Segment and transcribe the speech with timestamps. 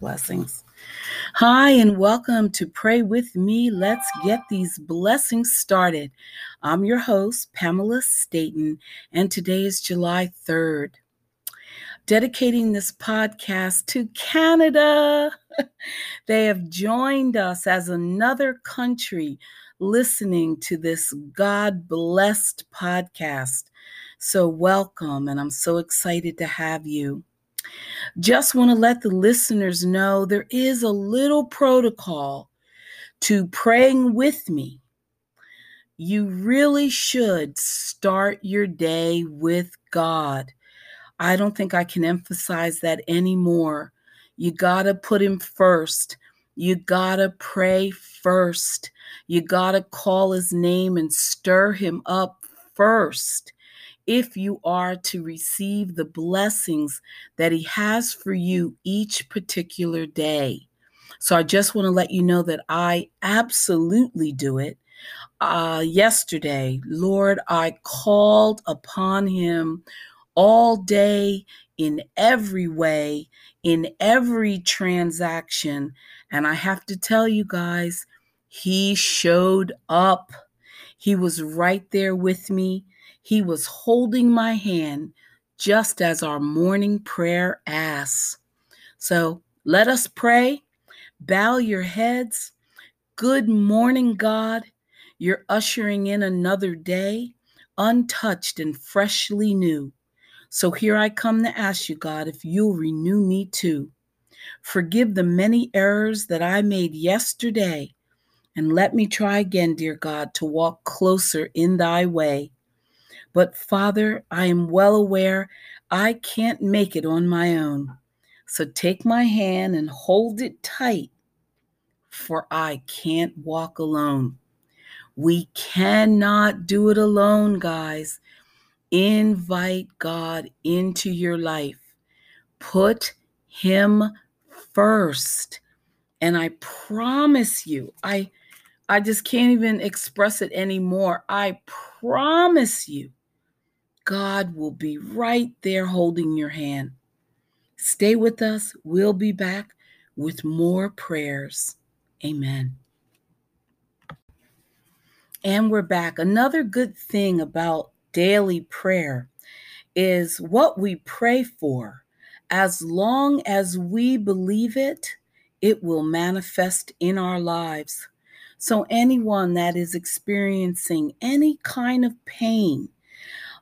[0.00, 0.64] Blessings.
[1.34, 3.70] Hi, and welcome to Pray With Me.
[3.70, 6.10] Let's get these blessings started.
[6.62, 8.78] I'm your host, Pamela Staten,
[9.12, 10.94] and today is July 3rd.
[12.06, 15.32] Dedicating this podcast to Canada.
[16.26, 19.38] they have joined us as another country
[19.80, 23.64] listening to this God blessed podcast.
[24.18, 27.22] So, welcome, and I'm so excited to have you.
[28.18, 32.50] Just want to let the listeners know there is a little protocol
[33.22, 34.80] to praying with me.
[35.96, 40.50] You really should start your day with God.
[41.18, 43.92] I don't think I can emphasize that anymore.
[44.36, 46.16] You got to put Him first.
[46.56, 48.90] You got to pray first.
[49.26, 53.52] You got to call His name and stir Him up first
[54.06, 57.00] if you are to receive the blessings
[57.36, 60.68] that He has for you each particular day.
[61.18, 64.78] So I just want to let you know that I absolutely do it.
[65.40, 69.84] Uh, yesterday, Lord, I called upon Him
[70.34, 71.44] all day
[71.78, 73.28] in every way,
[73.62, 75.92] in every transaction.
[76.30, 78.06] And I have to tell you guys,
[78.48, 80.32] He showed up.
[80.98, 82.84] He was right there with me.
[83.22, 85.12] He was holding my hand
[85.58, 88.38] just as our morning prayer asks.
[88.98, 90.62] So let us pray.
[91.20, 92.52] Bow your heads.
[93.16, 94.62] Good morning, God.
[95.18, 97.34] You're ushering in another day,
[97.76, 99.92] untouched and freshly new.
[100.48, 103.90] So here I come to ask you, God, if you'll renew me too.
[104.62, 107.94] Forgive the many errors that I made yesterday,
[108.56, 112.50] and let me try again, dear God, to walk closer in thy way.
[113.32, 115.48] But Father, I am well aware
[115.90, 117.96] I can't make it on my own.
[118.46, 121.10] So take my hand and hold it tight,
[122.08, 124.36] for I can't walk alone.
[125.14, 128.20] We cannot do it alone, guys.
[128.90, 131.78] Invite God into your life.
[132.58, 133.14] Put
[133.46, 134.02] Him
[134.72, 135.60] first.
[136.20, 138.30] And I promise you, I
[138.88, 141.24] I just can't even express it anymore.
[141.28, 143.10] I promise you
[144.10, 146.90] God will be right there holding your hand.
[147.76, 148.74] Stay with us.
[148.82, 149.70] We'll be back
[150.16, 151.76] with more prayers.
[152.24, 152.74] Amen.
[155.44, 156.18] And we're back.
[156.18, 159.28] Another good thing about daily prayer
[159.94, 162.02] is what we pray for.
[162.50, 165.06] As long as we believe it,
[165.62, 168.08] it will manifest in our lives.
[168.58, 172.88] So, anyone that is experiencing any kind of pain,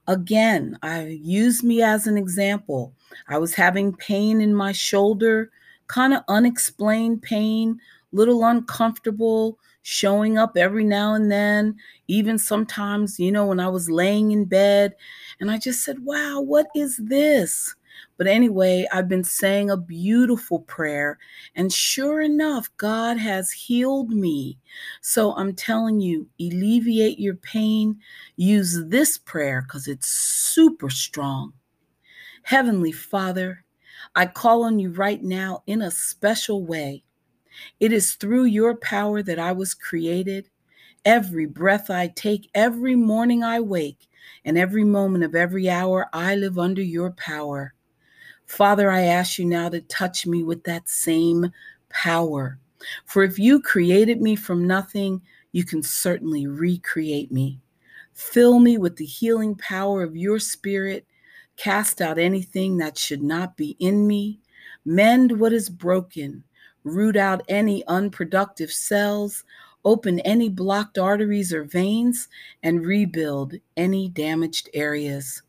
[0.09, 2.95] Again, I use me as an example.
[3.29, 5.51] I was having pain in my shoulder,
[5.87, 7.79] kind of unexplained pain,
[8.13, 11.77] little uncomfortable, showing up every now and then,
[12.09, 14.95] even sometimes, you know, when I was laying in bed.
[15.41, 17.75] And I just said, wow, what is this?
[18.19, 21.19] But anyway, I've been saying a beautiful prayer,
[21.55, 24.59] and sure enough, God has healed me.
[25.01, 28.01] So I'm telling you, alleviate your pain.
[28.37, 31.53] Use this prayer because it's super strong.
[32.43, 33.65] Heavenly Father,
[34.17, 37.05] I call on you right now in a special way.
[37.79, 40.51] It is through your power that I was created.
[41.05, 44.09] Every breath I take, every morning I wake,
[44.45, 47.75] and every moment of every hour I live under your power.
[48.49, 51.53] Father, I ask you now to touch me with that same
[51.91, 52.59] power.
[53.05, 55.21] For if you created me from nothing,
[55.53, 57.61] you can certainly recreate me.
[58.15, 61.07] Fill me with the healing power of your spirit.
[61.57, 64.41] Cast out anything that should not be in me.
[64.85, 66.43] Mend what is broken.
[66.85, 69.45] Root out any unproductive cells.
[69.85, 72.29] Open any blocked arteries or veins
[72.63, 75.43] and rebuild any damaged areas.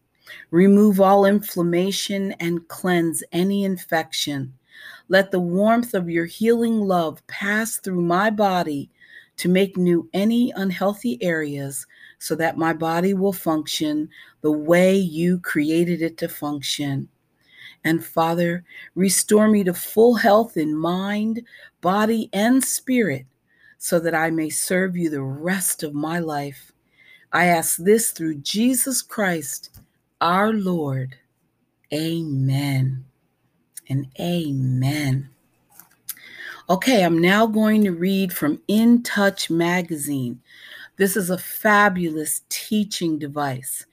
[0.51, 4.53] Remove all inflammation and cleanse any infection.
[5.07, 8.89] Let the warmth of your healing love pass through my body
[9.37, 11.87] to make new any unhealthy areas
[12.19, 14.09] so that my body will function
[14.41, 17.07] the way you created it to function.
[17.83, 18.65] And Father,
[18.95, 21.41] restore me to full health in mind,
[21.81, 23.25] body, and spirit
[23.77, 26.73] so that I may serve you the rest of my life.
[27.31, 29.79] I ask this through Jesus Christ
[30.21, 31.15] our Lord.
[31.93, 33.05] Amen
[33.87, 35.29] and amen.
[36.69, 40.41] Okay, I'm now going to read from In Touch magazine.
[40.97, 43.85] This is a fabulous teaching device.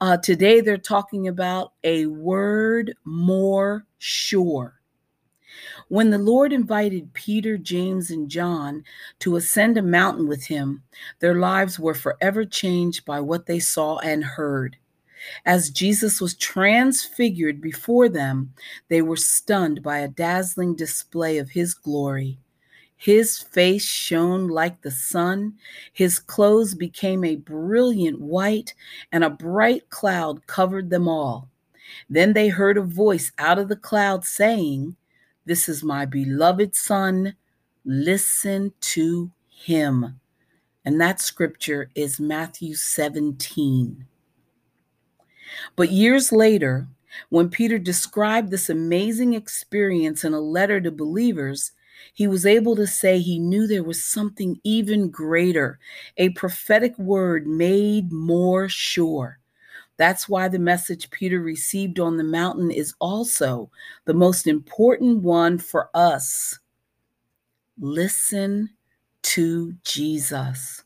[0.00, 4.80] Uh, today, they're talking about a word more sure.
[5.88, 8.84] When the Lord invited Peter, James, and John
[9.18, 10.82] to ascend a mountain with him,
[11.18, 14.76] their lives were forever changed by what they saw and heard.
[15.44, 18.52] As Jesus was transfigured before them,
[18.88, 22.38] they were stunned by a dazzling display of his glory.
[22.96, 25.54] His face shone like the sun,
[25.92, 28.74] his clothes became a brilliant white,
[29.10, 31.48] and a bright cloud covered them all.
[32.08, 34.96] Then they heard a voice out of the cloud saying,
[35.44, 37.34] this is my beloved son.
[37.84, 40.20] Listen to him.
[40.84, 44.06] And that scripture is Matthew 17.
[45.76, 46.86] But years later,
[47.28, 51.72] when Peter described this amazing experience in a letter to believers,
[52.14, 55.78] he was able to say he knew there was something even greater,
[56.16, 59.38] a prophetic word made more sure.
[59.98, 63.70] That's why the message Peter received on the mountain is also
[64.04, 66.58] the most important one for us.
[67.78, 68.70] Listen
[69.22, 70.82] to Jesus.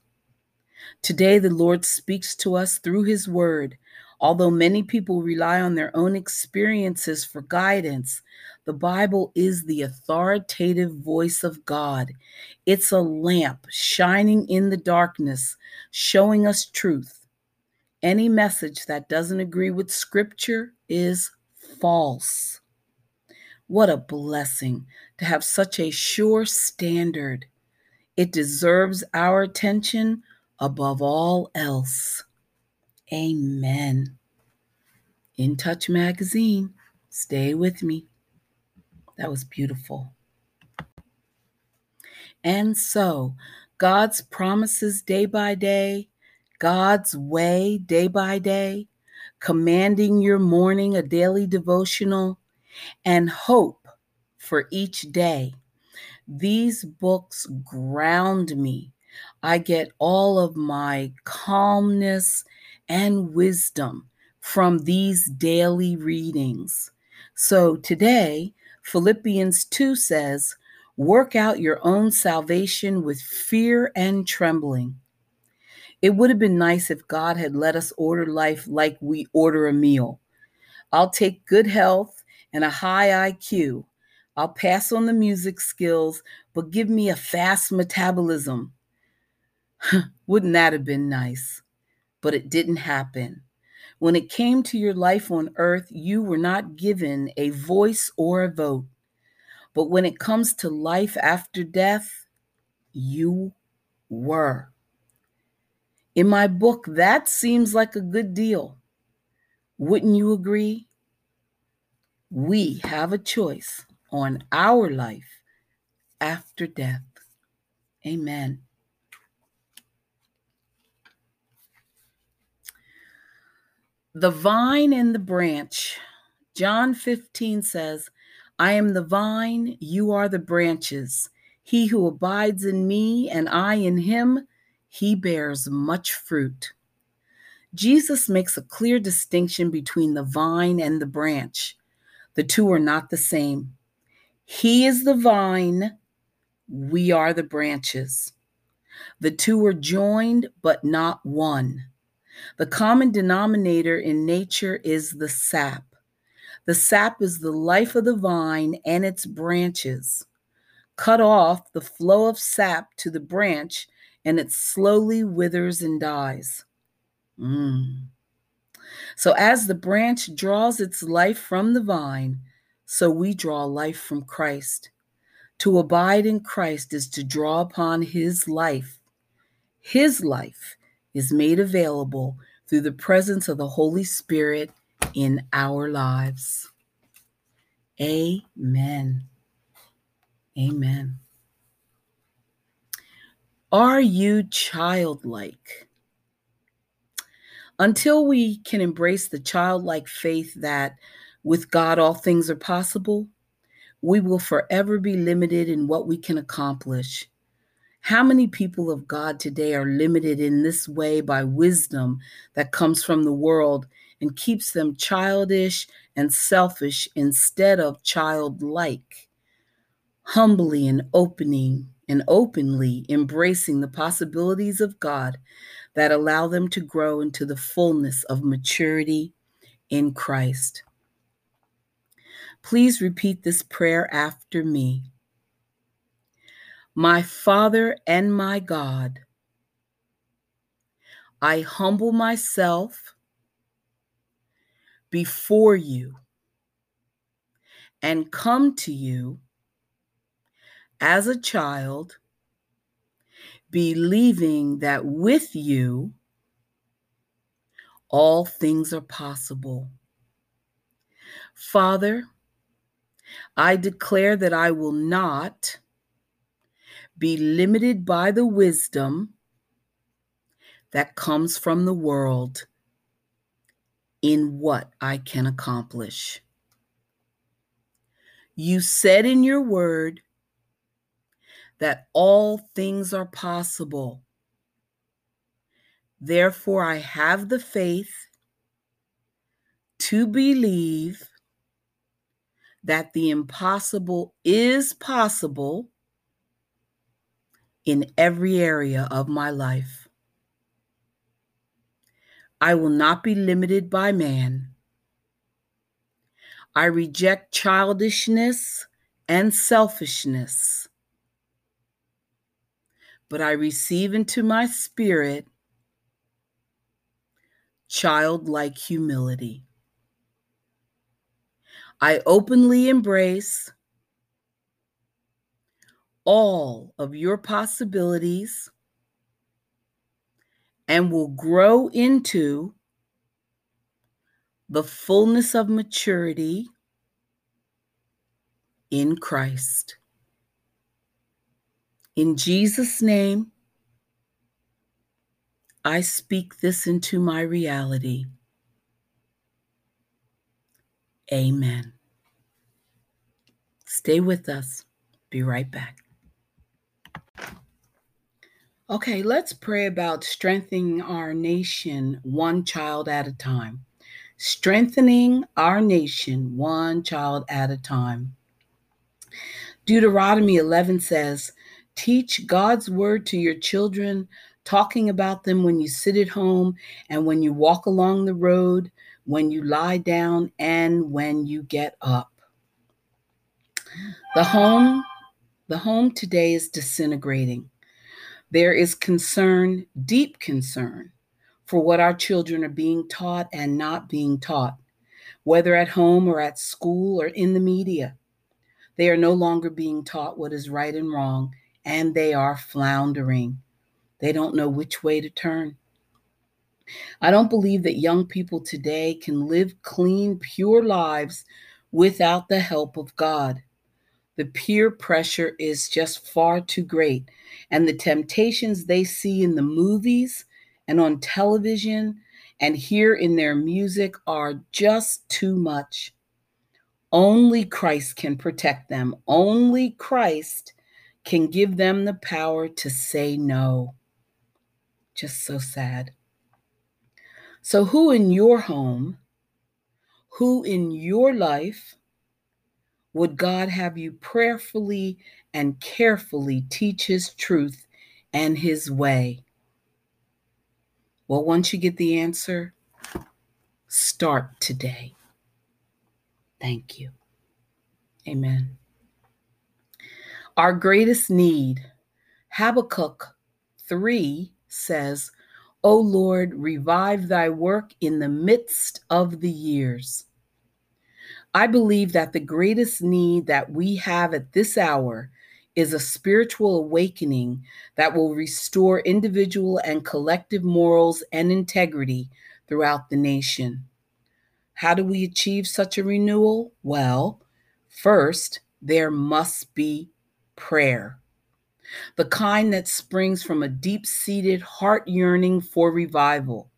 [1.03, 3.79] Today, the Lord speaks to us through his word.
[4.21, 8.23] Although many people rely on their own experiences for guidance,
[8.65, 12.13] the Bible is the authoritative voice of God.
[12.65, 15.57] It's a lamp shining in the darkness,
[15.91, 17.27] showing us truth
[18.03, 21.31] any message that doesn't agree with Scripture is
[21.81, 22.61] false.
[23.69, 24.87] What a blessing
[25.19, 27.47] to have such a sure standard.
[28.17, 30.23] It deserves our attention
[30.61, 32.23] above all else.
[33.13, 34.19] Amen.
[35.37, 36.75] In Touch Magazine,
[37.11, 38.07] stay with me.
[39.19, 40.13] That was beautiful.
[42.43, 43.35] And so,
[43.79, 46.09] God's promises day by day
[46.59, 48.89] God's way day by day,
[49.41, 52.39] commanding your morning a daily devotional,
[53.05, 53.87] and hope
[54.39, 55.55] for each day.
[56.27, 58.93] These books ground me.
[59.43, 62.45] I get all of my calmness
[62.89, 64.09] and wisdom
[64.41, 66.93] from these daily readings.
[67.35, 70.57] So today, Philippians 2 says,
[70.97, 74.99] Work out your own salvation with fear and trembling.
[76.01, 79.67] It would have been nice if God had let us order life like we order
[79.67, 80.21] a meal.
[80.93, 82.23] I'll take good health
[82.53, 83.85] and a high IQ.
[84.37, 86.23] I'll pass on the music skills,
[86.55, 88.73] but give me a fast metabolism.
[90.27, 91.63] Wouldn't that have been nice?
[92.27, 93.43] But it didn't happen.
[94.01, 98.43] When it came to your life on earth, you were not given a voice or
[98.43, 98.87] a vote.
[99.75, 102.27] But when it comes to life after death,
[102.93, 103.53] you
[104.09, 104.73] were.
[106.17, 108.77] In my book, that seems like a good deal.
[109.79, 110.89] Wouldn't you agree?
[112.29, 115.43] We have a choice on our life
[116.21, 117.05] after death.
[118.05, 118.66] Amen.
[124.19, 125.99] The vine and the branch.
[126.55, 128.09] John 15 says,
[128.59, 131.29] I am the vine, you are the branches.
[131.63, 134.49] He who abides in me and I in him,
[134.89, 136.73] he bears much fruit.
[137.75, 141.77] Jesus makes a clear distinction between the vine and the branch.
[142.37, 143.75] The two are not the same.
[144.47, 145.99] He is the vine,
[146.71, 148.33] we are the branches.
[149.21, 151.85] The two are joined, but not one.
[152.57, 155.85] The common denominator in nature is the sap.
[156.67, 160.27] The sap is the life of the vine and its branches.
[160.97, 163.87] Cut off the flow of sap to the branch,
[164.25, 166.65] and it slowly withers and dies.
[167.39, 168.07] Mm.
[169.15, 172.41] So, as the branch draws its life from the vine,
[172.87, 174.91] so we draw life from Christ.
[175.59, 178.99] To abide in Christ is to draw upon his life.
[179.81, 180.76] His life
[181.17, 182.37] is made available
[182.69, 184.71] through the presence of the Holy Spirit
[185.15, 186.71] in our lives.
[187.99, 189.23] Amen.
[190.59, 191.19] Amen.
[193.73, 195.89] Are you childlike?
[197.79, 200.99] Until we can embrace the childlike faith that
[201.45, 203.27] with God all things are possible,
[204.03, 207.27] we will forever be limited in what we can accomplish.
[208.07, 212.21] How many people of God today are limited in this way by wisdom
[212.55, 213.89] that comes from the world
[214.21, 219.29] and keeps them childish and selfish instead of childlike?
[220.23, 225.39] Humbly and opening and openly embracing the possibilities of God
[225.95, 229.33] that allow them to grow into the fullness of maturity
[229.91, 230.85] in Christ.
[232.63, 235.03] Please repeat this prayer after me.
[236.99, 239.21] My Father and my God,
[241.43, 243.15] I humble myself
[245.11, 246.15] before you
[248.01, 249.41] and come to you
[250.99, 252.17] as a child,
[253.71, 256.15] believing that with you
[258.09, 259.91] all things are possible.
[261.55, 262.25] Father,
[263.55, 265.77] I declare that I will not
[267.19, 269.35] be limited by the wisdom
[270.93, 272.67] that comes from the world
[274.23, 276.43] in what I can accomplish.
[278.55, 280.21] You said in your word
[281.79, 284.23] that all things are possible.
[286.21, 288.27] Therefore, I have the faith
[289.99, 291.23] to believe
[292.85, 295.91] that the impossible is possible
[297.87, 300.09] in every area of my life.
[302.61, 304.75] I will not be limited by man.
[306.75, 308.87] I reject childishness
[309.29, 310.89] and selfishness,
[313.29, 315.47] but I receive into my spirit
[317.89, 319.65] childlike humility.
[322.01, 323.73] I openly embrace
[326.27, 328.71] all of your possibilities
[330.89, 332.75] and will grow into
[334.69, 336.67] the fullness of maturity
[338.91, 339.97] in Christ.
[342.17, 343.53] In Jesus' name,
[345.85, 348.25] I speak this into my reality.
[351.33, 351.93] Amen.
[353.85, 354.85] Stay with us.
[355.31, 356.06] Be right back.
[358.89, 363.85] Okay, let's pray about strengthening our nation one child at a time.
[364.37, 368.37] Strengthening our nation one child at a time.
[369.87, 371.51] Deuteronomy 11 says,
[371.97, 374.29] Teach God's word to your children,
[374.63, 376.77] talking about them when you sit at home
[377.11, 378.93] and when you walk along the road,
[379.25, 382.31] when you lie down, and when you get up.
[384.37, 385.03] The home,
[385.67, 387.69] the home today is disintegrating.
[388.51, 391.13] There is concern, deep concern,
[391.65, 394.77] for what our children are being taught and not being taught,
[395.43, 398.17] whether at home or at school or in the media.
[398.97, 403.61] They are no longer being taught what is right and wrong, and they are floundering.
[404.21, 405.77] They don't know which way to turn.
[407.21, 411.45] I don't believe that young people today can live clean, pure lives
[411.91, 413.63] without the help of God.
[414.37, 417.25] The peer pressure is just far too great,
[417.71, 420.45] and the temptations they see in the movies
[420.89, 422.21] and on television
[422.61, 426.15] and hear in their music are just too much.
[427.13, 429.15] Only Christ can protect them.
[429.27, 430.75] Only Christ
[431.25, 433.95] can give them the power to say no.
[435.15, 436.11] Just so sad.
[437.63, 439.19] So, who in your home,
[440.29, 441.97] who in your life
[443.17, 445.17] would God have you prayerfully
[445.55, 447.87] and carefully teach His truth
[448.35, 449.43] and His way?
[451.27, 452.75] Well, once you get the answer,
[453.89, 455.15] start today.
[456.61, 457.11] Thank you.
[458.29, 458.77] Amen.
[460.59, 461.81] Our greatest need,
[462.51, 463.35] Habakkuk
[463.89, 465.31] 3 says,
[465.83, 470.27] O Lord, revive thy work in the midst of the years.
[471.57, 475.31] I believe that the greatest need that we have at this hour
[475.75, 482.29] is a spiritual awakening that will restore individual and collective morals and integrity
[482.69, 483.87] throughout the nation.
[484.75, 486.75] How do we achieve such a renewal?
[486.83, 487.41] Well,
[487.89, 490.11] first, there must be
[490.57, 491.21] prayer,
[492.17, 496.71] the kind that springs from a deep seated heart yearning for revival.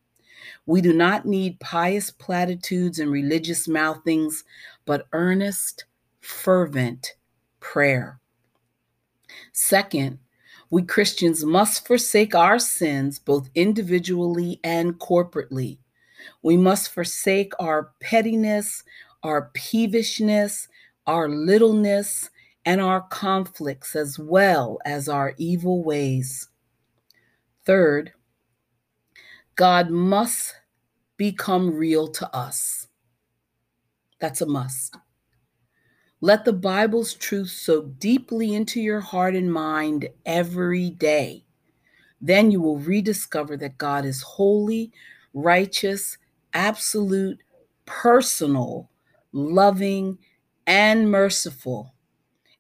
[0.69, 4.45] We do not need pious platitudes and religious mouthings,
[4.85, 5.87] but earnest,
[6.21, 7.15] fervent
[7.59, 8.21] prayer.
[9.55, 10.19] Second,
[10.69, 15.79] we Christians must forsake our sins both individually and corporately.
[16.43, 18.85] We must forsake our pettiness,
[19.23, 20.69] our peevishness,
[21.07, 22.29] our littleness,
[22.67, 26.51] and our conflicts, as well as our evil ways.
[27.65, 28.13] Third,
[29.59, 30.55] God must
[31.17, 32.87] become real to us.
[34.21, 34.97] That's a must.
[36.21, 41.45] Let the Bible's truth soak deeply into your heart and mind every day.
[42.21, 44.93] Then you will rediscover that God is holy,
[45.35, 46.19] righteous,
[46.55, 47.43] absolute,
[47.85, 48.89] personal,
[49.33, 50.19] loving,
[50.69, 51.95] and merciful.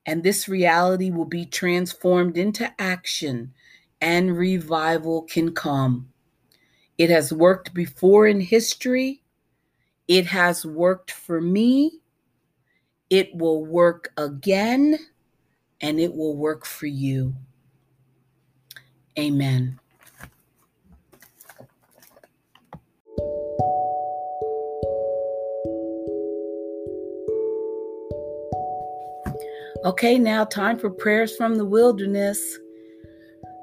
[0.04, 3.54] And this reality will be transformed into action,
[4.00, 6.12] and revival can come.
[6.98, 9.22] It has worked before in history.
[10.08, 12.00] It has worked for me.
[13.08, 14.98] It will work again,
[15.80, 17.34] and it will work for you.
[19.16, 19.78] Amen.
[29.84, 32.58] Okay, now time for prayers from the wilderness.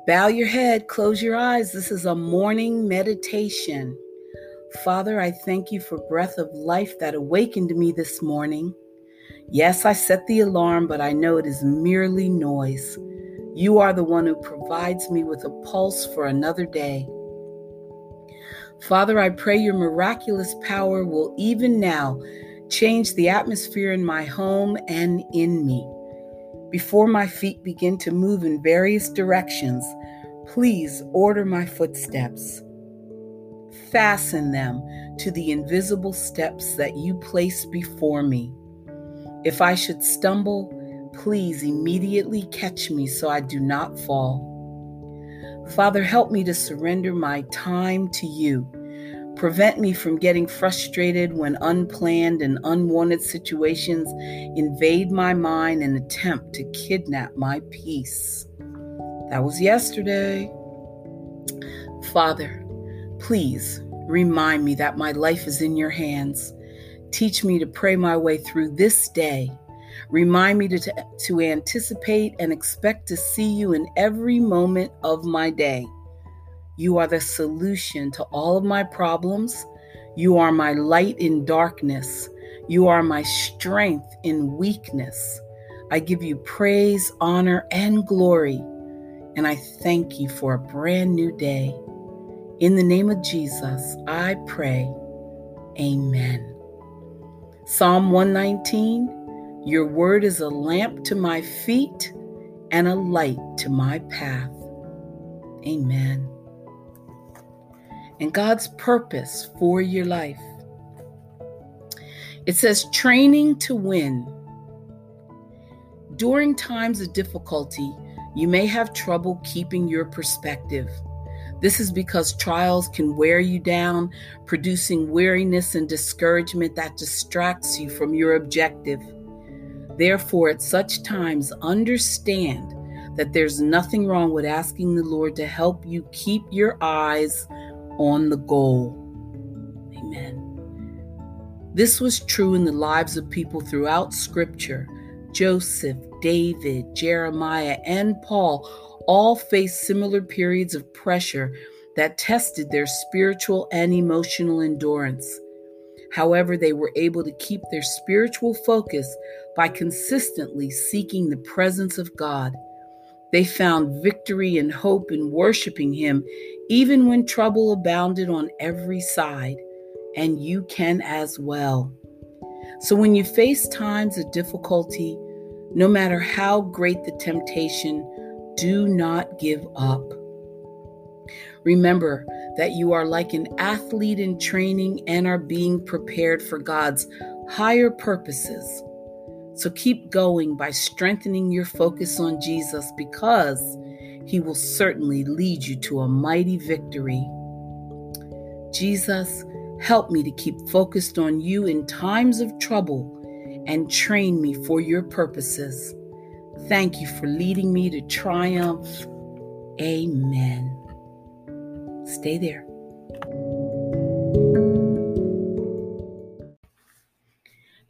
[0.07, 1.71] Bow your head, close your eyes.
[1.71, 3.97] This is a morning meditation.
[4.83, 8.71] Father, I thank you for breath of life that awakened me this morning.
[9.49, 12.99] Yes, I set the alarm, but I know it is merely noise.
[13.55, 17.07] You are the one who provides me with a pulse for another day.
[18.83, 22.21] Father, I pray your miraculous power will even now
[22.69, 25.94] change the atmosphere in my home and in me.
[26.71, 29.85] Before my feet begin to move in various directions,
[30.47, 32.61] please order my footsteps.
[33.91, 34.81] Fasten them
[35.19, 38.51] to the invisible steps that you place before me.
[39.45, 40.71] If I should stumble,
[41.13, 44.51] please immediately catch me so I do not fall.
[45.75, 48.69] Father, help me to surrender my time to you
[49.35, 54.09] Prevent me from getting frustrated when unplanned and unwanted situations
[54.57, 58.47] invade my mind and attempt to kidnap my peace.
[59.29, 60.49] That was yesterday.
[62.13, 62.65] Father,
[63.19, 66.53] please remind me that my life is in your hands.
[67.11, 69.51] Teach me to pray my way through this day.
[70.09, 75.49] Remind me to, to anticipate and expect to see you in every moment of my
[75.49, 75.85] day.
[76.77, 79.65] You are the solution to all of my problems.
[80.17, 82.29] You are my light in darkness.
[82.67, 85.39] You are my strength in weakness.
[85.89, 88.57] I give you praise, honor, and glory.
[89.37, 91.73] And I thank you for a brand new day.
[92.59, 94.93] In the name of Jesus, I pray.
[95.79, 96.53] Amen.
[97.65, 102.13] Psalm 119 Your word is a lamp to my feet
[102.71, 104.51] and a light to my path.
[105.65, 106.34] Amen
[108.19, 110.39] and God's purpose for your life.
[112.45, 114.31] It says training to win.
[116.15, 117.91] During times of difficulty,
[118.35, 120.89] you may have trouble keeping your perspective.
[121.61, 124.11] This is because trials can wear you down,
[124.45, 129.01] producing weariness and discouragement that distracts you from your objective.
[129.97, 132.73] Therefore, at such times, understand
[133.15, 137.47] that there's nothing wrong with asking the Lord to help you keep your eyes
[137.97, 139.01] on the goal.
[139.97, 140.41] Amen.
[141.73, 144.87] This was true in the lives of people throughout Scripture.
[145.31, 148.69] Joseph, David, Jeremiah, and Paul
[149.07, 151.53] all faced similar periods of pressure
[151.95, 155.39] that tested their spiritual and emotional endurance.
[156.13, 159.13] However, they were able to keep their spiritual focus
[159.55, 162.53] by consistently seeking the presence of God.
[163.35, 166.23] They found victory and hope in worshiping Him,
[166.69, 169.57] even when trouble abounded on every side,
[170.15, 171.91] and you can as well.
[172.79, 175.17] So, when you face times of difficulty,
[175.73, 178.09] no matter how great the temptation,
[178.55, 180.13] do not give up.
[181.65, 187.05] Remember that you are like an athlete in training and are being prepared for God's
[187.49, 188.81] higher purposes.
[189.55, 193.61] So keep going by strengthening your focus on Jesus because
[194.25, 197.25] he will certainly lead you to a mighty victory.
[198.73, 199.45] Jesus,
[199.79, 203.11] help me to keep focused on you in times of trouble
[203.67, 205.93] and train me for your purposes.
[206.67, 208.87] Thank you for leading me to triumph.
[209.79, 210.71] Amen.
[212.05, 212.65] Stay there.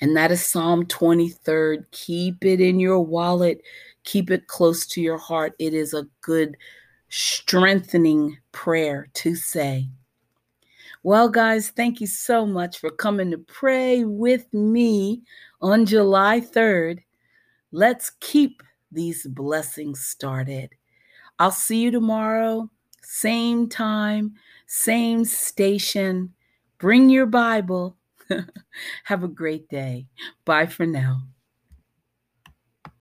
[0.00, 1.84] And that is Psalm 23rd.
[1.90, 3.62] Keep it in your wallet,
[4.04, 5.54] keep it close to your heart.
[5.58, 6.56] It is a good,
[7.08, 9.88] strengthening prayer to say.
[11.02, 15.22] Well, guys, thank you so much for coming to pray with me
[15.60, 17.00] on July 3rd.
[17.72, 20.70] Let's keep these blessings started.
[21.38, 22.70] I'll see you tomorrow,
[23.02, 24.34] same time,
[24.66, 26.32] same station.
[26.78, 27.96] Bring your Bible.
[29.04, 30.06] Have a great day.
[30.44, 31.22] Bye for now.